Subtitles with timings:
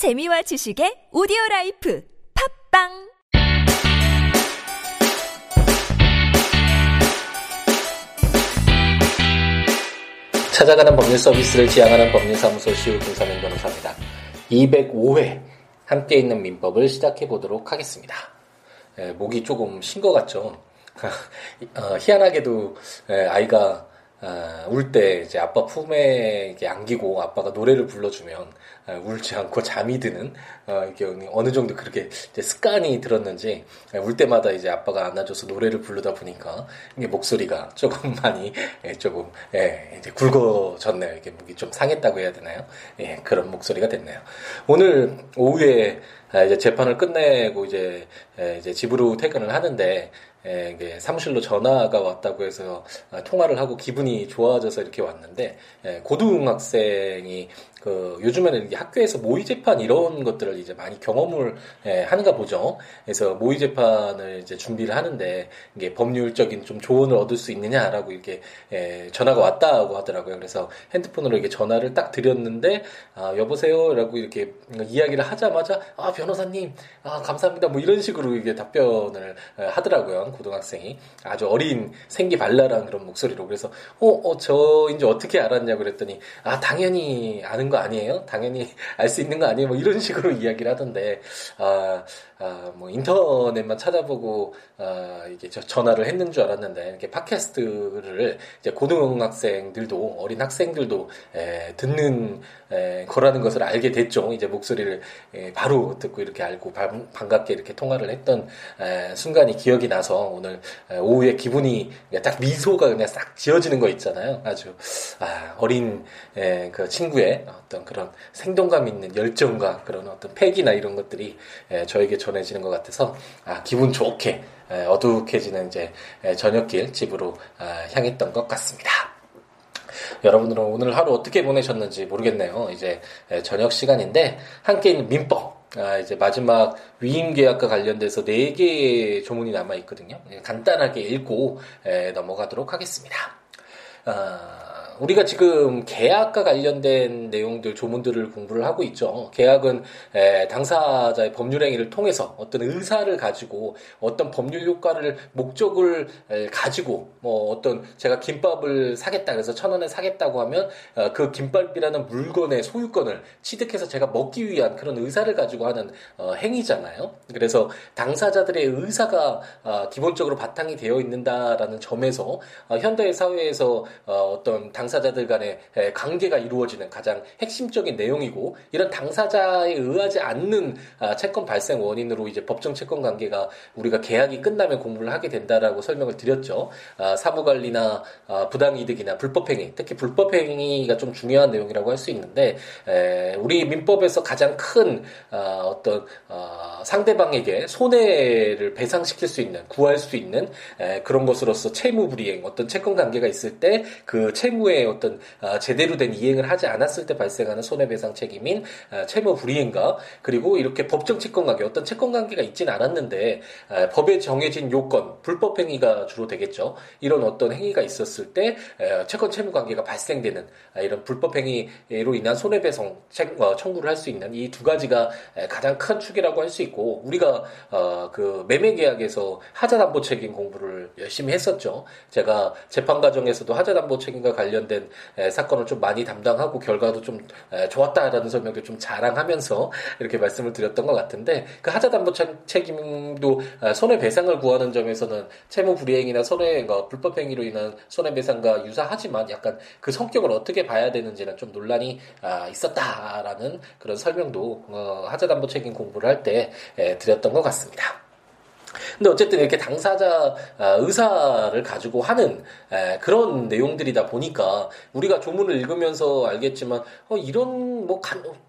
[0.00, 2.02] 재미와 지식의 오디오 라이프
[2.72, 2.88] 팟빵
[10.54, 13.94] 찾아가는 법률 서비스를 지향하는 법률사무소 시우 김삼연 변호사입니다.
[14.50, 15.42] 205회
[15.84, 18.14] 함께 읽는 민법을 시작해 보도록 하겠습니다.
[18.96, 20.56] 에, 목이 조금 쉰 것 같죠?
[21.76, 22.76] 어, 희한하게도
[23.10, 23.86] 에, 아이가
[24.22, 28.50] 어, 울때 이제 아빠 품에 안기고 아빠가 노래를 불러주면 어,
[28.96, 30.32] 울지 않고 잠이 드는
[30.66, 36.66] 어, 이게 어느 정도 그렇게 습관이 들었는지 울 때마다 이제 아빠가 안아줘서 노래를 부르다 보니까
[36.96, 38.52] 이게 목소리가 조금 많이
[38.84, 41.16] 예, 조금 예, 이제 굵어졌네요.
[41.16, 42.64] 이게 목이 좀 상했다고 해야 되나요?
[43.00, 44.20] 예, 그런 목소리가 됐네요.
[44.66, 46.00] 오늘 오후에
[46.32, 48.06] 아, 이제 재판을 끝내고 이제
[48.38, 50.10] 예, 이제 집으로 퇴근을 하는데
[50.46, 57.48] 예, 이게 사무실로 전화가 왔다고 해서 아, 통화를 하고 기분이 좋아져서 이렇게 왔는데 예, 고등학생이
[57.80, 62.78] 그 요즘에는 학교에서 모의 재판 이런 것들을 이제 많이 경험을 예, 하는가 보죠.
[63.04, 68.42] 그래서 모의 재판을 이제 준비를 하는데 이게 법률적인 좀 조언을 얻을 수 있느냐라고 이렇게
[68.72, 70.36] 예, 전화가 왔다고 하더라고요.
[70.36, 74.52] 그래서 핸드폰으로 이렇게 전화를 딱 드렸는데 아, 여보세요라고 이렇게
[74.86, 80.32] 이야기를 하자마자 아 변호사님 아 감사합니다 뭐 이런 식으로 이게 답변을 하더라고요.
[80.36, 83.70] 고등학생이 아주 어린 생기 발랄한 그런 목소리로 그래서
[84.00, 88.24] 어 어저 어, 이제 어떻게 알았냐 그랬더니 아 당연히 아는 거 아니에요?
[88.26, 88.68] 당연히
[88.98, 89.68] 알 수 있는 거 아니에요?
[89.68, 91.20] 뭐 이런 식으로 이야기를 하던데,
[91.58, 92.04] 아,
[92.38, 100.16] 아, 뭐 인터넷만 찾아보고 아, 이게 저 전화를 했는 줄 알았는데 이렇게 팟캐스트를 이제 고등학생들도
[100.18, 102.40] 어린 학생들도 에, 듣는
[102.72, 104.32] 에, 거라는 것을 알게 됐죠.
[104.32, 105.02] 이제 목소리를
[105.34, 108.48] 에, 바로 듣고 이렇게 알고 반, 반갑게 이렇게 통화를 했던
[108.80, 110.60] 에, 순간이 기억이 나서 오늘
[110.90, 111.90] 에, 오후에 기분이
[112.22, 114.40] 딱 미소가 그냥 싹 지어지는 거 있잖아요.
[114.44, 114.74] 아주
[115.18, 116.04] 아, 어린
[116.36, 121.38] 에, 그 친구의 어떤 그런 생동감 있는 열정과 그런 어떤 패기나 이런 것들이
[121.70, 124.42] 에, 저에게 전해지는 것 같아서 아, 기분 좋게
[124.88, 125.92] 어둑해지는 이제
[126.36, 128.90] 저녁길 집으로 아, 향했던 것 같습니다.
[130.24, 132.68] 여러분들은 오늘 하루 어떻게 보내셨는지 모르겠네요.
[132.72, 133.00] 이제
[133.42, 139.76] 저녁 시간인데 함께 있는 민법 아, 이제 마지막 위임 계약과 관련돼서 네 개의 조문이 남아
[139.76, 140.20] 있거든요.
[140.42, 141.60] 간단하게 읽고
[142.14, 143.16] 넘어가도록 하겠습니다.
[144.04, 144.69] 아,
[145.00, 149.30] 우리가 지금 계약과 관련된 내용들 조문들을 공부를 하고 있죠.
[149.32, 149.82] 계약은
[150.50, 156.08] 당사자의 법률 행위를 통해서 어떤 의사를 가지고 어떤 법률 효과를 목적을
[156.52, 162.62] 가지고 뭐 어떤 제가 김밥을 사겠다 그래서 천 원에 사겠다고 하면 어, 그 김밥이라는 물건의
[162.62, 167.14] 소유권을 취득해서 제가 먹기 위한 그런 의사를 가지고 하는 어, 행위잖아요.
[167.32, 172.40] 그래서 당사자들의 의사가 어, 기본적으로 바탕이 되어 있는다라는 점에서
[172.80, 175.58] 현대 사회에서 어떤 당 당사자들 간의
[175.94, 182.74] 관계가 이루어지는 가장 핵심적인 내용이고 이런 당사자에 의하지 않는 아, 채권 발생 원인으로 이제 법정
[182.74, 186.70] 채권 관계가 우리가 계약이 끝나면 공부를 하게 된다라고 설명을 드렸죠.
[186.96, 192.56] 아, 사무관리나 아, 부당이득이나 불법행위, 특히 불법행위가 좀 중요한 내용이라고 할 수 있는데
[193.40, 196.06] 우리 민법에서 가장 큰 어떤
[196.82, 200.48] 상대방에게 손해를 배상시킬 수 있는, 구할 수 있는
[201.04, 206.50] 그런 것으로서 채무불이행, 어떤 채권 관계가 있을 때 그 채무의 어떤 아, 제대로 된 이행을
[206.50, 211.84] 하지 않았을 때 발생하는 손해배상 책임인 아, 채무 불이행과 그리고 이렇게 법정 채권 관계 어떤
[211.84, 216.76] 채권 관계가 있지는 않았는데 아, 법에 정해진 요건 불법 행위가 주로 되겠죠.
[217.00, 218.56] 이런 어떤 행위가 있었을 때
[219.06, 222.96] 채권 채무 관계가 발생되는 이런 불법 행위로 인한 손해배상
[223.38, 225.10] 어, 청구를 할 수 있는 이 두 가지가
[225.48, 230.90] 가장 큰 축이라고 할 수 있고 우리가 어, 그 매매 계약에서 하자 담보 책임 공부를
[230.98, 231.84] 열심히 했었죠.
[232.10, 234.88] 제가 재판 과정에서도 하자 담보 책임과 관련 관련된
[235.30, 237.26] 사건을 좀 많이 담당하고 결과도 좀
[237.70, 242.12] 좋았다라는 설명도 좀 자랑하면서 이렇게 말씀을 드렸던 것 같은데 그 하자담보
[242.46, 243.40] 책임도
[243.74, 250.66] 손해배상을 구하는 점에서는 채무 불이행이나 손해 그 불법행위로 인한 손해배상과 유사하지만 약간 그 성격을 어떻게
[250.66, 256.52] 봐야 되는지는 좀 논란이 아, 있었다라는 그런 설명도 어, 하자담보 책임 공부를 할 때
[256.98, 258.09] 드렸던 것 같습니다.
[258.98, 262.42] 근데 어쨌든 이렇게 당사자 아, 의사를 가지고 하는
[263.00, 268.00] 그런 내용들이다 보니까 우리가 조문을 읽으면서 알겠지만 어, 이런 뭐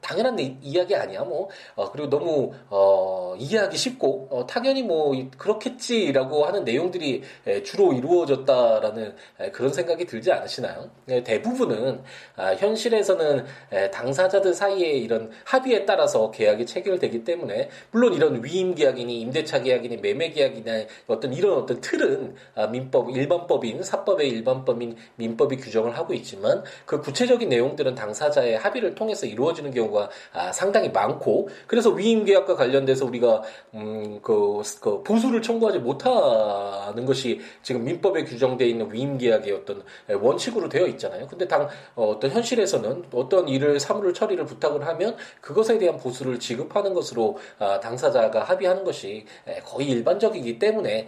[0.02, 6.64] 당연한 이야기 아니야 뭐 어, 그리고 너무 어, 이해하기 쉽고 어, 당연히 뭐 그렇겠지라고 하는
[6.64, 7.24] 내용들이
[7.64, 9.16] 주로 이루어졌다라는
[9.52, 10.90] 그런 생각이 들지 않으시나요?
[11.24, 12.04] 대부분은
[12.36, 13.46] 아, 현실에서는
[13.92, 20.30] 당사자들 사이에 이런 합의에 따라서 계약이 체결되기 때문에 물론 이런 위임 계약이니 임대차 계약이니 매매
[20.30, 27.02] 계약이나 어떤 이런 어떤 틀은 아, 민법 일반법인 사법의 일반법인 민법이 규정을 하고 있지만 그
[27.02, 33.44] 구체적인 내용들은 당사자의 합의를 통해서 이루어지는 경우가 아, 상당히 많고 그래서 위임 계약과 관련돼서 우리가
[33.74, 40.88] 음그 그 보수를 청구하지 못하는 것이 지금 민법에 규정되어 있는 위임 계약의 어떤 원칙으로 되어
[40.88, 41.28] 있잖아요.
[41.28, 46.94] 근데 당 어, 어떤 현실에서는 어떤 일을 사무를 처리를 부탁을 하면 그것에 대한 보수를 지급하는
[46.94, 49.26] 것으로 아, 당사자가 합의하는 것이
[49.66, 51.08] 거의 일반적이기 때문에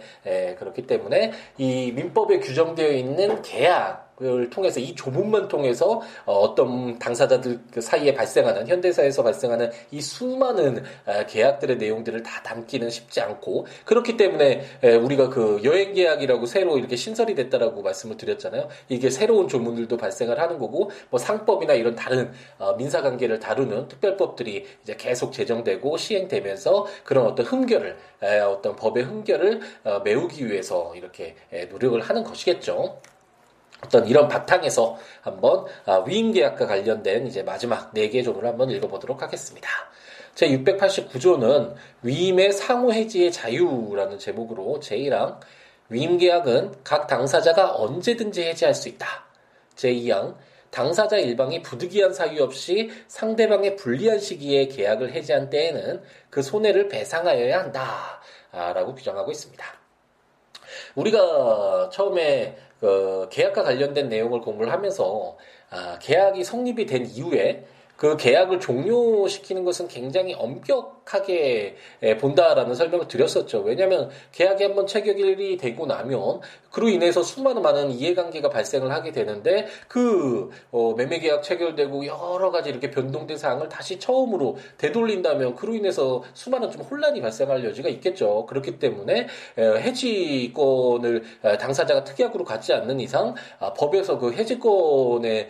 [0.58, 7.58] 그렇기 때문에 이 민법에 규정되어 있는 계약 을 통해서 이 조문만 통해서 어, 어떤 당사자들
[7.72, 10.84] 그 사이에 발생하는 현대사에서 발생하는 이 수많은
[11.26, 14.62] 계약들의 내용들을 다 담기는 쉽지 않고 그렇기 때문에
[15.02, 18.68] 우리가 그 여행 계약이라고 새로 이렇게 신설이 됐다라고 말씀을 드렸잖아요.
[18.88, 24.64] 이게 새로운 조문들도 발생을 하는 거고 뭐 상법이나 이런 다른 어, 민사 관계를 다루는 특별법들이
[24.84, 27.96] 이제 계속 제정되고 시행되면서 그런 어떤 흠결을
[28.48, 31.34] 어떤 법의 흠결을 어, 메우기 위해서 이렇게
[31.70, 33.00] 노력을 하는 것이겠죠.
[33.84, 39.22] 어떤 이런 바탕에서 한번 아, 위임 계약과 관련된 이제 마지막 네 개 조문을 한번 읽어보도록
[39.22, 39.68] 하겠습니다.
[40.34, 45.38] 제 689조는 위임의 상호 해지의 자유라는 제목으로 제1항
[45.88, 49.06] 위임 계약은 각 당사자가 언제든지 해지할 수 있다.
[49.76, 50.34] 제2항
[50.70, 58.20] 당사자 일방이 부득이한 사유 없이 상대방의 불리한 시기에 계약을 해지한 때에는 그 손해를 배상하여야 한다.
[58.50, 59.64] 라고 규정하고 있습니다.
[60.96, 65.38] 우리가 처음에 그 계약과 관련된 내용을 공부를 하면서
[65.70, 67.64] 아, 계약이 성립이 된 이후에
[67.96, 71.76] 그 계약을 종료시키는 것은 굉장히 엄격 하게
[72.20, 73.60] 본다라는 설명을 드렸었죠.
[73.60, 76.40] 왜냐하면 계약이 한번 체결이 되고 나면
[76.70, 82.68] 그로 인해서 수많은 많은 이해관계가 발생을 하게 되는데 그 어, 매매 계약 체결되고 여러 가지
[82.70, 88.46] 이렇게 변동된 사항을 다시 처음으로 되돌린다면 그로 인해서 수많은 좀 혼란이 발생할 여지가 있겠죠.
[88.46, 91.22] 그렇기 때문에 해지권을
[91.60, 95.48] 당사자가 특약으로 갖지 않는 이상 아, 법에서 그 해지권의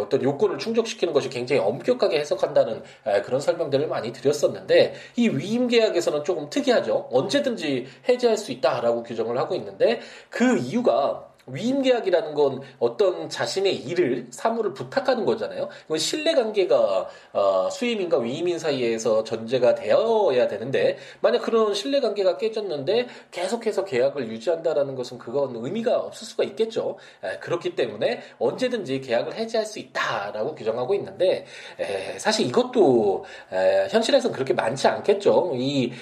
[0.00, 2.82] 어떤 요건을 충족시키는 것이 굉장히 엄격하게 해석한다는
[3.24, 4.85] 그런 설명들을 많이 드렸었는데
[5.16, 7.08] 이 위임 계약에서는 조금 특이하죠.
[7.10, 10.00] 언제든지 해지할 수 있다라고 규정을 하고 있는데
[10.30, 15.68] 그 이유가 위임 계약이라는 건 어떤 자신의 일을 사무를 부탁하는 거잖아요.
[15.84, 23.06] 이건 신뢰 관계가 어, 수임인과 위임인 사이에서 전제가 되어야 되는데 만약 그런 신뢰 관계가 깨졌는데
[23.30, 26.96] 계속해서 계약을 유지한다라는 것은 그건 의미가 없을 수가 있겠죠.
[27.22, 31.46] 에, 그렇기 때문에 언제든지 계약을 해지할 수 있다라고 규정하고 있는데
[31.78, 35.52] 에, 사실 이것도 에, 현실에서는 그렇게 많지 않겠죠.
[35.54, 35.92] 이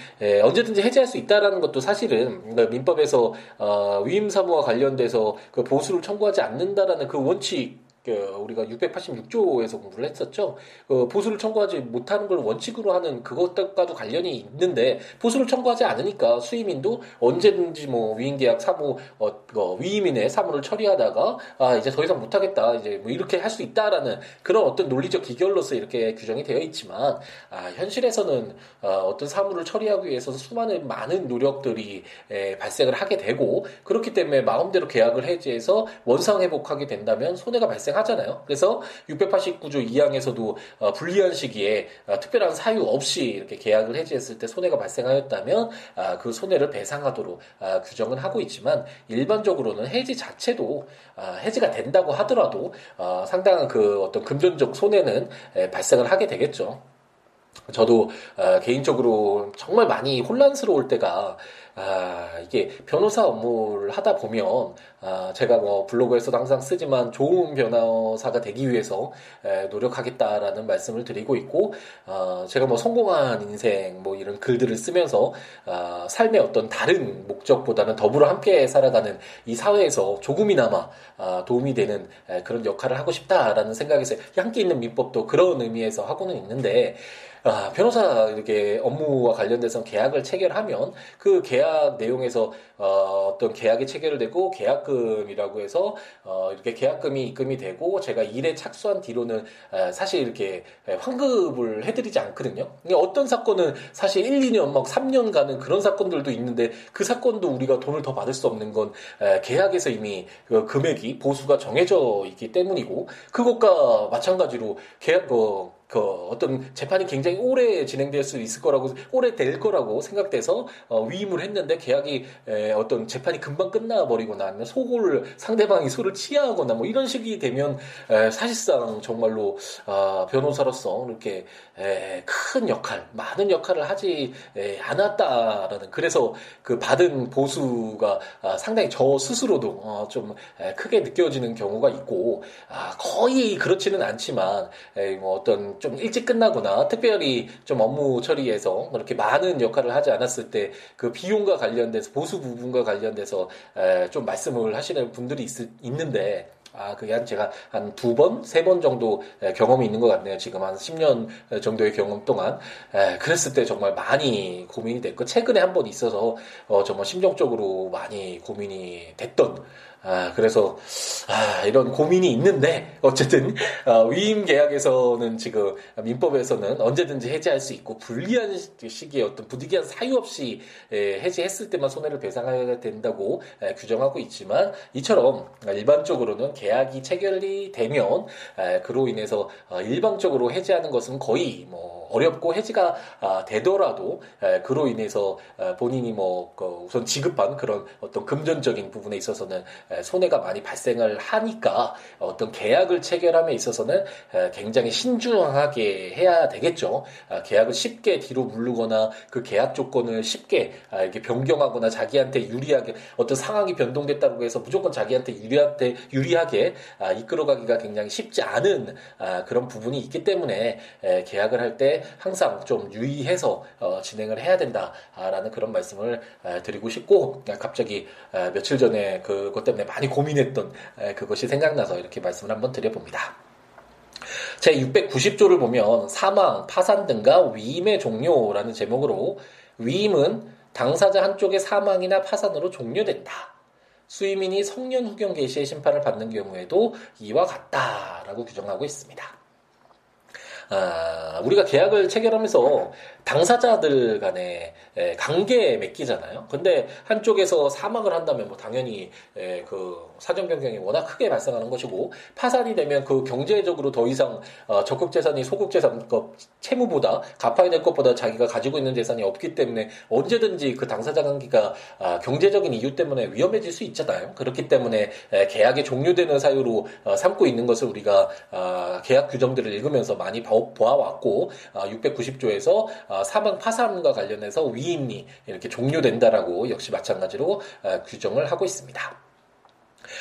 [0.43, 6.41] 언제든지 해지할 수 있다라는 것도 사실은 그 민법에서 어, 위임 사무와 관련돼서 그 보수를 청구하지
[6.41, 10.57] 않는다라는 그 원칙 그 우리가 686조에서 공부를 했었죠.
[10.87, 17.87] 그 보수를 청구하지 못하는 걸 원칙으로 하는 그것과도 관련이 있는데 보수를 청구하지 않으니까 수임인도 언제든지
[17.87, 23.11] 뭐 위임계약 사무 어, 어, 위임인의 사무를 처리하다가 아 이제 더 이상 못하겠다 이제 뭐
[23.11, 27.19] 이렇게 할 수 있다라는 그런 어떤 논리적 기결로서 이렇게 규정이 되어 있지만
[27.51, 34.13] 아 현실에서는 어, 어떤 사무를 처리하기 위해서 수많은 많은 노력들이 에, 발생을 하게 되고 그렇기
[34.13, 38.43] 때문에 마음대로 계약을 해지해서 원상 회복하게 된다면 손해가 발생 발생하잖아요.
[38.45, 44.77] 그래서 689조 2항에서도 어, 불리한 시기에 어, 특별한 사유 없이 이렇게 계약을 해지했을 때 손해가
[44.77, 50.87] 발생하였다면 아, 그 손해를 배상하도록 아, 규정은 하고 있지만 일반적으로는 해지 자체도
[51.17, 52.73] 아, 해지가 된다고 하더라도
[53.27, 55.29] 상당한 그 어떤 금전적 손해는
[55.71, 56.83] 발생을 하게 되겠죠.
[57.73, 58.11] 저도
[58.63, 61.37] 개인적으로 정말 많이 혼란스러울 때가
[61.77, 68.71] 아, 이게 변호사 업무를 하다 보면, 아, 제가 뭐 블로그에서도 항상 쓰지만 좋은 변호사가 되기
[68.71, 69.11] 위해서
[69.45, 71.75] 에, 노력하겠다라는 말씀을 드리고 있고,
[72.07, 75.33] 아, 제가 뭐 성공한 인생 뭐 이런 글들을 쓰면서,
[75.67, 82.43] 아, 삶의 어떤 다른 목적보다는 더불어 함께 살아가는 이 사회에서 조금이나마 아, 도움이 되는 에,
[82.45, 86.95] 그런 역할을 하고 싶다라는 생각에서 함께 있는 민법도 그런 의미에서 하고는 있는데,
[87.47, 95.61] 아, 변호사 이렇게 업무와 관련돼서 계약을 체결하면 그 계약 내용에서 어, 어떤 계약이 체결되고 계약금이라고
[95.61, 102.19] 해서 어, 이렇게 계약금이 입금이 되고 제가 일에 착수한 뒤로는 에, 사실 이렇게 환급을 해드리지
[102.19, 102.71] 않거든요.
[102.95, 108.01] 어떤 사건은 사실 1, 2년 막 3년 가는 그런 사건들도 있는데 그 사건도 우리가 돈을
[108.01, 114.09] 더 받을 수 없는 건 에, 계약에서 이미 그 금액이 보수가 정해져 있기 때문이고 그것과
[114.11, 120.01] 마찬가지로 계약 그 그 어떤 재판이 굉장히 오래 진행될 수 있을 거라고 오래 될 거라고
[120.01, 126.75] 생각돼서 어, 위임을 했는데 계약이 에, 어떤 재판이 금방 끝나버리거나 아니면 속을 상대방이 소를 취하거나
[126.75, 127.79] 뭐 이런 식이 되면
[128.11, 131.47] 에, 사실상 정말로 아, 변호사로서 이렇게
[131.79, 139.19] 에, 큰 역할, 많은 역할을 하지 에, 않았다라는 그래서 그 받은 보수가 아, 상당히 저
[139.19, 145.74] 스스로도 어, 좀 에, 크게 느껴지는 경우가 있고 아, 거의 그렇지는 않지만 에, 뭐 어떤
[145.79, 151.57] 좀 일찍 끝나거나 특별히 좀 업무 처리에서 그렇게 많은 역할을 하지 않았을 때 그 비용과
[151.57, 155.51] 관련돼서 보수 부분과 관련돼서 에, 좀 말씀을 하시는 분들이 있,
[155.83, 159.23] 있는데 아, 그게 한 제가 한 두 번, 세 번 정도
[159.57, 160.37] 경험이 있는 것 같네요.
[160.39, 161.29] 지금 한 10년
[161.63, 162.59] 정도의 경험 동안.
[162.93, 168.41] 에, 그랬을 때 정말 많이 고민이 됐고, 최근에 한 번 있어서, 어, 정말 심정적으로 많이
[168.41, 169.63] 고민이 됐던
[170.07, 170.77] 아, 그래서,
[171.29, 173.55] 아, 이런 고민이 있는데, 어쨌든,
[173.87, 178.55] 어, 위임 계약에서는 지금, 민법에서는 언제든지 해지할 수 있고, 불리한
[178.87, 180.61] 시기에 어떤 부득이한 사유 없이
[180.93, 188.27] 에, 해지했을 때만 손해를 배상해야 된다고 에, 규정하고 있지만, 이처럼 일반적으로는 계약이 체결이 되면,
[188.59, 194.87] 에, 그로 인해서 어, 일방적으로 해지하는 것은 거의 뭐, 어렵고 해지가 아, 되더라도, 에, 그로
[194.87, 199.65] 인해서 어, 본인이 뭐, 그 우선 지급한 그런 어떤 금전적인 부분에 있어서는
[200.03, 204.05] 손해가 많이 발생을 하니까 어떤 계약을 체결함에 있어서는
[204.53, 207.05] 굉장히 신중하게 해야 되겠죠.
[207.29, 213.37] 아, 계약을 쉽게 뒤로 물르거나 그 계약 조건을 쉽게 아, 이렇게 변경하거나 자기한테 유리하게 어떤
[213.37, 218.97] 상황이 변동됐다고 해서 무조건 자기한테 유리한테 유리하게 아, 이끌어가기가 굉장히 쉽지 않은
[219.47, 220.79] 그런 부분이 있기 때문에
[221.27, 226.21] 계약을 할 때 항상 좀 유의해서 어, 진행을 해야 된다라는 그런 말씀을
[226.63, 228.07] 드리고 싶고 갑자기
[228.53, 230.73] 며칠 전에 그것 때문에 많이 고민했던
[231.17, 233.37] 그것이 생각나서 이렇게 말씀을 한번 드려봅니다.
[234.61, 239.39] 제 690조를 보면 사망, 파산 등과 위임의 종료라는 제목으로
[239.79, 243.55] 위임은 당사자 한쪽의 사망이나 파산으로 종료된다.
[244.07, 249.44] 수임인이 성년 후견 개시의 심판을 받는 경우에도 이와 같다라고 규정하고 있습니다.
[250.71, 252.93] 아, 우리가 계약을 체결하면서
[253.25, 254.75] 당사자들 간에
[255.19, 256.47] 관계에 맺기잖아요.
[256.51, 259.11] 근데 한쪽에서 사망을 한다면 뭐 당연히
[259.67, 265.13] 그 사정 변경이 워낙 크게 발생하는 것이고 파산이 되면 그 경제적으로 더 이상 어, 적극
[265.13, 270.75] 재산이 소극 재산 그 채무보다 갚아야 될 것보다 자기가 가지고 있는 재산이 없기 때문에 언제든지
[270.75, 274.33] 그 당사자 관계가 아, 경제적인 이유 때문에 위험해질 수 있잖아요.
[274.35, 275.11] 그렇기 때문에
[275.51, 280.43] 계약이 종료되는 사유로 어, 삼고 있는 것을 우리가 아, 계약 규정들을 읽으면서 많이
[280.75, 289.24] 보아왔고 690조에서 어, 사망 파산과 관련해서 위임이 이렇게 종료된다라고 역시 마찬가지로 어, 규정을 하고 있습니다.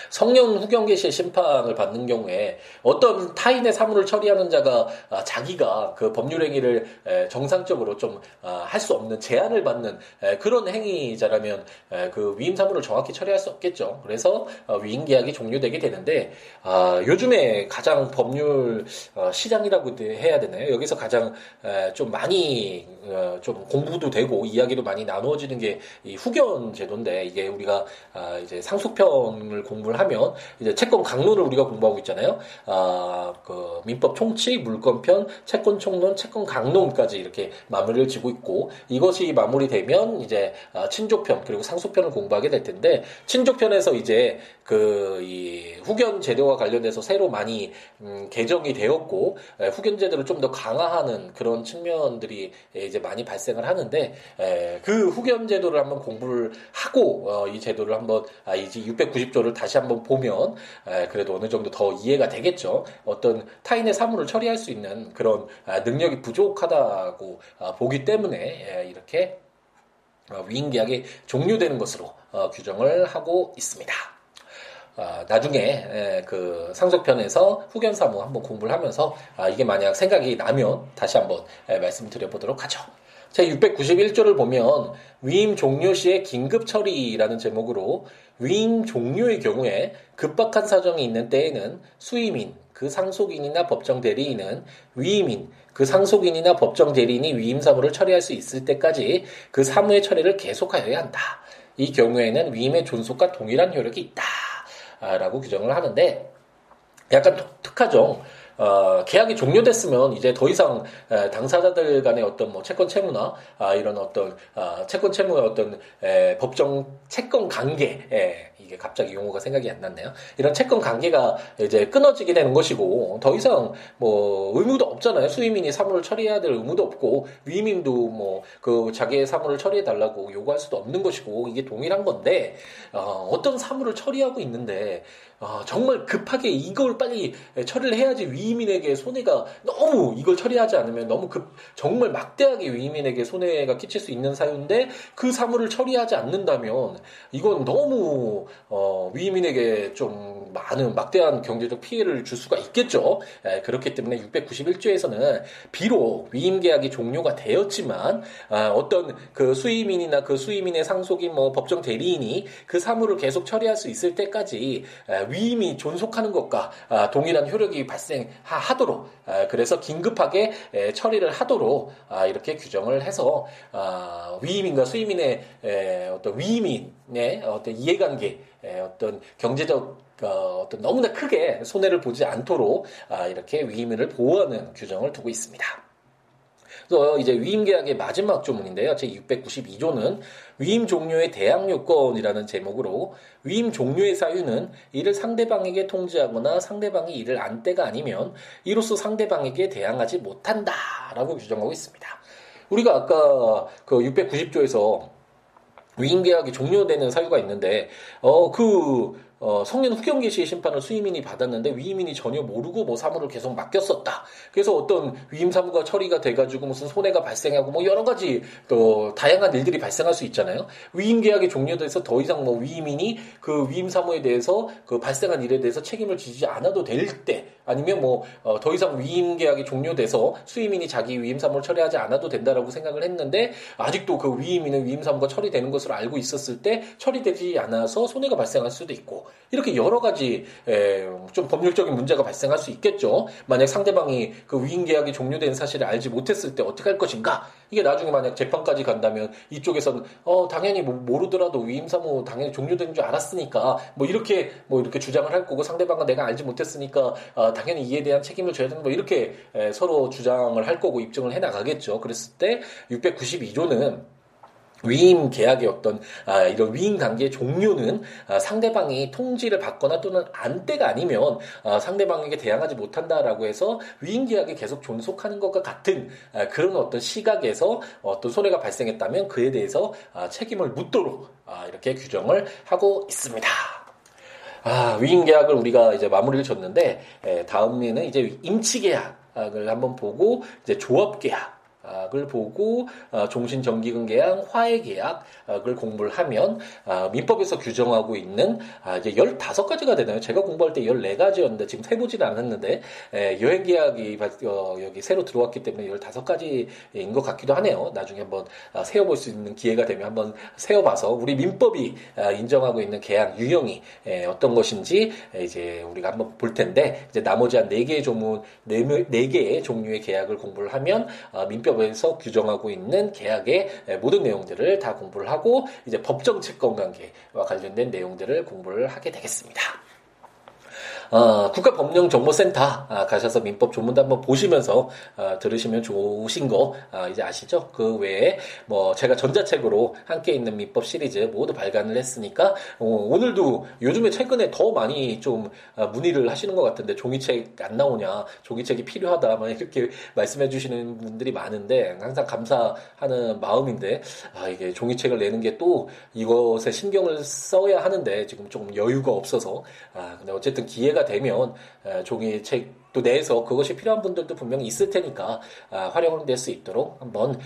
[0.09, 6.43] 성령 후경 계시의 심판을 받는 경우에 어떤 타인의 사물을 처리하는 자가 아, 자기가 그 법률
[6.43, 6.87] 행위를
[7.29, 9.99] 정상적으로 좀 할수 아, 없는 제한을 받는
[10.39, 11.65] 그런 행위자라면
[12.11, 14.01] 그 위임 사물을 정확히 처리할 수 없겠죠.
[14.03, 18.85] 그래서 어, 위임 계약이 종료되게 되는데 아, 요즘에 가장 법률
[19.15, 20.73] 어, 시장이라고 해야 되나요?
[20.73, 21.33] 여기서 가장
[21.93, 25.79] 좀 많이 어, 좀 공부도 되고 이야기도 많이 나누어지는 게
[26.17, 27.85] 후견 제도인데 이게 우리가
[28.43, 32.39] 이제 상속편을 공부를 하면 이제 채권 강론을 우리가 공부하고 있잖아요.
[32.65, 40.21] 아, 그 민법 총칙, 물권편, 채권 총론, 채권 강론까지 이렇게 마무리를 지고 있고 이것이 마무리되면
[40.21, 47.01] 이제 아, 친족편 그리고 상속편을 공부하게 될 텐데 친족편에서 이제 그 이 후견 제도와 관련해서
[47.01, 53.23] 새로 많이 음, 개정이 되었고 에, 후견 제도를 좀 더 강화하는 그런 측면들이 이제 많이
[53.23, 58.81] 발생을 하는데 에, 그 후견 제도를 한번 공부를 하고 어, 이 제도를 한번 아, 이제
[58.81, 60.55] 690조를 다시 한번 보면
[61.10, 62.86] 그래도 어느 정도 더 이해가 되겠죠.
[63.05, 69.39] 어떤 타인의 사물을 처리할 수 있는 그런 아, 능력이 부족하다고 아, 보기 때문에 이렇게
[70.29, 73.93] 어, 위임 계약이 종료되는 것으로 어, 규정을 하고 있습니다.
[74.98, 79.15] 아, 나중에 그 상속편에서 후견 사무 한번 공부를 하면서
[79.50, 82.82] 이게 만약 생각이 나면 다시 한번 말씀드려 보도록 하죠.
[83.33, 88.05] 제 691조를 보면 위임 종료 시의 긴급 처리라는 제목으로
[88.37, 94.63] 위임 종료의 경우에 급박한 사정이 있는 때에는 수임인, 그 상속인이나 법정 대리인은
[94.93, 100.99] 위임인, 그 상속인이나 법정 대리인이 위임 사무를 처리할 수 있을 때까지 그 사무의 처리를 계속하여야
[100.99, 101.19] 한다.
[101.75, 104.23] 이 경우에는 위임의 존속과 동일한 효력이 있다.
[105.17, 106.31] 라고 규정을 하는데
[107.11, 108.21] 약간 독특하죠.
[108.57, 113.98] 어, 계약이 종료됐으면 이제 더 이상 에, 당사자들 간의 어떤 뭐 채권 채무나 아, 이런
[113.98, 119.81] 어떤 아, 채권 채무의 어떤 에, 법정 채권 관계 에, 이게 갑자기 용어가 생각이 안
[119.81, 120.13] 났네요.
[120.38, 125.27] 이런 채권 관계가 이제 끊어지게 되는 것이고 더 이상 뭐 의무도 없잖아요.
[125.27, 130.77] 수임인이 사무를 처리해야 될 의무도 없고 위임인도 뭐 그 자기의 사무를 처리해 달라고 요구할 수도
[130.77, 132.55] 없는 것이고 이게 동일한 건데
[132.91, 135.03] 어, 어떤 사무를 처리하고 있는데
[135.43, 137.33] 어, 정말 급하게 이걸 빨리
[137.65, 144.00] 처리를 해야지 위임인에게 손해가 너무 이걸 처리하지 않으면 너무 급 정말 막대하게 위임인에게 손해가 끼칠
[144.00, 146.97] 수 있는 사유인데 그 사무를 처리하지 않는다면
[147.33, 153.21] 이건 너무 어, 위임인에게 좀 많은 막대한 경제적 피해를 줄 수가 있겠죠.
[153.43, 160.83] 에, 그렇기 때문에 691조에서는 비록 위임 계약이 종료가 되었지만 아, 어떤 그 수임인이나 그 수임인의
[160.83, 166.71] 상속인 뭐 법정 대리인이 그 사무를 계속 처리할 수 있을 때까지 에, 위임이 존속하는 것과
[166.89, 174.37] 아, 동일한 효력이 발생하도록 아, 그래서 긴급하게 에, 처리를 하도록 아, 이렇게 규정을 해서 아,
[174.41, 181.99] 위임인과 수임인의 에, 어떤 위임인의 어떤 이해관계 에, 어떤 경제적 어, 어떤 너무나 크게 손해를
[181.99, 185.83] 보지 않도록 아, 이렇게 위임을 보호하는 규정을 두고 있습니다.
[186.87, 188.95] 그래서 이제 위임 계약의 마지막 조문인데요.
[188.95, 190.19] 제 692조는
[190.57, 197.86] 위임 종료의 대항 요건이라는 제목으로 위임 종료의 사유는 이를 상대방에게 통지하거나 상대방이 이를 안 때가
[197.86, 198.33] 아니면
[198.63, 202.07] 이로써 상대방에게 대항하지 못한다라고 규정하고 있습니다.
[202.69, 205.10] 우리가 아까 그 690조에서
[205.98, 207.89] 위임 계약이 종료되는 사유가 있는데
[208.22, 214.23] 어그 어, 성년 후경기 시의 심판을 수임인이 받았는데 위임인이 전혀 모르고 뭐 사무를 계속 맡겼었다.
[214.53, 219.79] 그래서 어떤 위임 사무가 처리가 돼가지고 무슨 손해가 발생하고 뭐 여러 가지 또 다양한 일들이
[219.79, 220.67] 발생할 수 있잖아요.
[220.93, 225.81] 위임 계약이 종료돼서 더 이상 뭐 위임인이 그 위임 사무에 대해서 그 발생한 일에 대해서
[225.81, 231.39] 책임을 지지 않아도 될 때 아니면 뭐더 어, 이상 위임 계약이 종료돼서 수임인이 자기 위임
[231.39, 236.62] 사무를 처리하지 않아도 된다라고 생각을 했는데 아직도 그 위임인은 위임 사무가 처리되는 것으로 알고 있었을
[236.62, 242.58] 때 처리되지 않아서 손해가 발생할 수도 있고 이렇게 여러 가지 에, 좀 법률적인 문제가 발생할
[242.58, 243.27] 수 있겠죠.
[243.46, 247.48] 만약 상대방이 그 위임 계약이 종료된 사실을 알지 못했을 때 어떻게 할 것인가?
[247.73, 253.03] 이게 나중에 만약 재판까지 간다면 이쪽에서는 어 당연히 뭐 모르더라도 위임 사무 당연히 종료된 줄
[253.03, 258.03] 알았으니까 뭐 이렇게 뭐 이렇게 주장을 할 거고 상대방은 내가 알지 못했으니까 어, 당연히 이에
[258.03, 261.99] 대한 책임을 져야 되는 뭐 이렇게 에, 서로 주장을 할 거고 입증을 해 나가겠죠.
[261.99, 262.61] 그랬을 때
[262.91, 264.12] 692조는
[264.83, 271.39] 위임 계약의 어떤 아, 이런 위임 관계의 종료는 아, 상대방이 통지를 받거나 또는 안때가 아니면
[271.63, 277.81] 아, 상대방에게 대항하지 못한다라고 해서 위임 계약이 계속 존속하는 것과 같은 아, 그런 어떤 시각에서
[278.01, 283.47] 어떤 손해가 발생했다면 그에 대해서 아, 책임을 묻도록 아, 이렇게 규정을 하고 있습니다.
[284.63, 290.43] 아, 위임 계약을 우리가 이제 마무리를 줬는데 에, 다음에는 이제 임치 계약 을 한번 보고
[290.62, 291.62] 이제 조합 계약
[292.13, 298.97] 을 보고 어, 종신 정기금 계약, 화해 계약을 공부를 하면 아, 민법에서 규정하고 있는 아,
[298.97, 300.19] 이제 15가지가 되나요?
[300.19, 302.82] 제가 공부할 때 14가지였는데 지금 세보지는 않았는데
[303.41, 307.91] 여행 계약이 어, 여기 새로 들어왔기 때문에 15가지인 것 같기도 하네요.
[307.93, 311.95] 나중에 한번 아, 세어볼 수 있는 기회가 되면 한번 세어봐서 우리 민법이
[312.38, 313.82] 인정하고 있는 계약 유형이
[314.27, 320.38] 어떤 것인지 이제 우리가 한번 볼 텐데 이제 나머지 한 4개의 조문 4개의 종류의 계약을
[320.38, 321.08] 공부를 하면
[321.49, 327.46] 민법 민 법에서 규정하고 있는 계약의 모든 내용들을 다 공부를 하고 이제 법정 채권 관계와
[327.46, 329.62] 관련된 내용들을 공부를 하게 되겠습니다.
[331.13, 337.69] 어, 국가법령정보센터 아, 가셔서 민법 조문도 한번 보시면서 아, 들으시면 좋으신 거 아, 이제 아시죠?
[337.71, 344.10] 그 외에 뭐 제가 전자책으로 함께 있는 민법 시리즈 모두 발간을 했으니까 어, 오늘도 요즘에
[344.10, 349.49] 최근에 더 많이 좀 아, 문의를 하시는 것 같은데 종이책 안 나오냐 종이책이 필요하다 막
[349.49, 354.02] 이렇게 말씀해 주시는 분들이 많은데 항상 감사하는 마음인데
[354.36, 360.15] 아, 이게 종이책을 내는 게 또 이것에 신경을 써야 하는데 지금 조금 여유가 없어서 아,
[360.17, 361.53] 근데 어쨌든 기회가 되면
[362.03, 367.39] 종이책도 내서 그것이 필요한 분들도 분명히 있을 테니까 아, 활용을 될 수 있도록 한번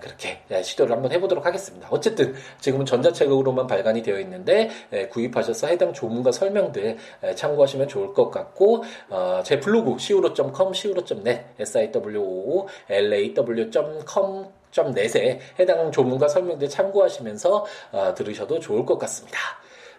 [0.00, 1.88] 그렇게 시도를 한번 해보도록 하겠습니다.
[1.90, 4.70] 어쨌든 지금은 전자책으로만 발간이 되어 있는데
[5.10, 6.96] 구입하셔서 해당 조문과 설명들
[7.36, 16.28] 참고하시면 좋을 것 같고 어, 제 블로그 siwo.com, siwo.net, siwo, law.com 좀 넷에 해당 조문과
[16.28, 19.38] 설명들 참고하시면서 어, 들으셔도 좋을 것 같습니다.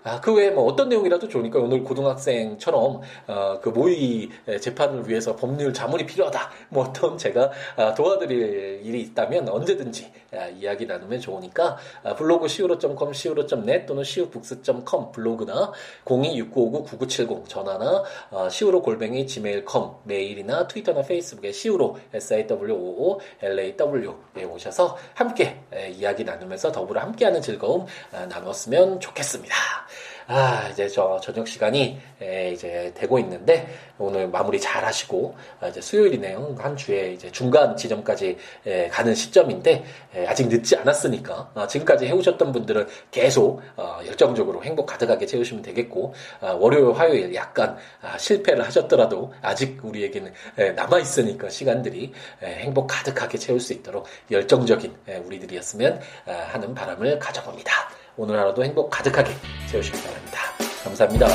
[0.04, 5.74] 아, 그 외에 뭐 어떤 내용이라도 좋으니까 오늘 고등학생처럼 어, 그 모의 재판을 위해서 법률
[5.74, 6.50] 자문이 필요하다.
[6.70, 13.12] 뭐 어떤 제가 아, 도와드릴 일이 있다면 언제든지 아, 이야기 나누면 좋으니까 아, 블로그 siwo.com,
[13.12, 15.72] siwo.net 또는 siwobooks.com 블로그나
[16.06, 25.60] 026959-9970 전화나 어, siwo 골뱅이 gmail.com 메일이나 트위터나 페이스북에 siwo s-i-w-o-o l-a-w에 오셔서 함께
[25.92, 27.86] 이야기 나누면서 더불어 함께하는 즐거움
[28.30, 29.56] 나눴으면 좋겠습니다.
[30.34, 32.00] 아, 이제 저 저녁 시간이
[32.54, 33.68] 이제 되고 있는데
[33.98, 36.56] 오늘 마무리 잘 하시고 아, 이제 수요일이네요.
[36.58, 38.38] 한 주에 이제 중간 지점까지
[38.92, 39.84] 가는 시점인데
[40.28, 46.52] 아직 늦지 않았으니까 아, 지금까지 해오셨던 분들은 계속 어, 열정적으로 행복 가득하게 채우시면 되겠고 아,
[46.54, 47.76] 월요일, 화요일 약간
[48.18, 50.32] 실패를 하셨더라도 아직 우리에게는
[50.76, 58.01] 남아 있으니까 시간들이 행복 가득하게 채울 수 있도록 열정적인 우리들이었으면 하는 바람을 가져봅니다.
[58.18, 59.32] 오늘 하루도 행복 가득하게
[59.68, 60.40] 채우시기 바랍니다.
[60.84, 61.28] 감사합니다.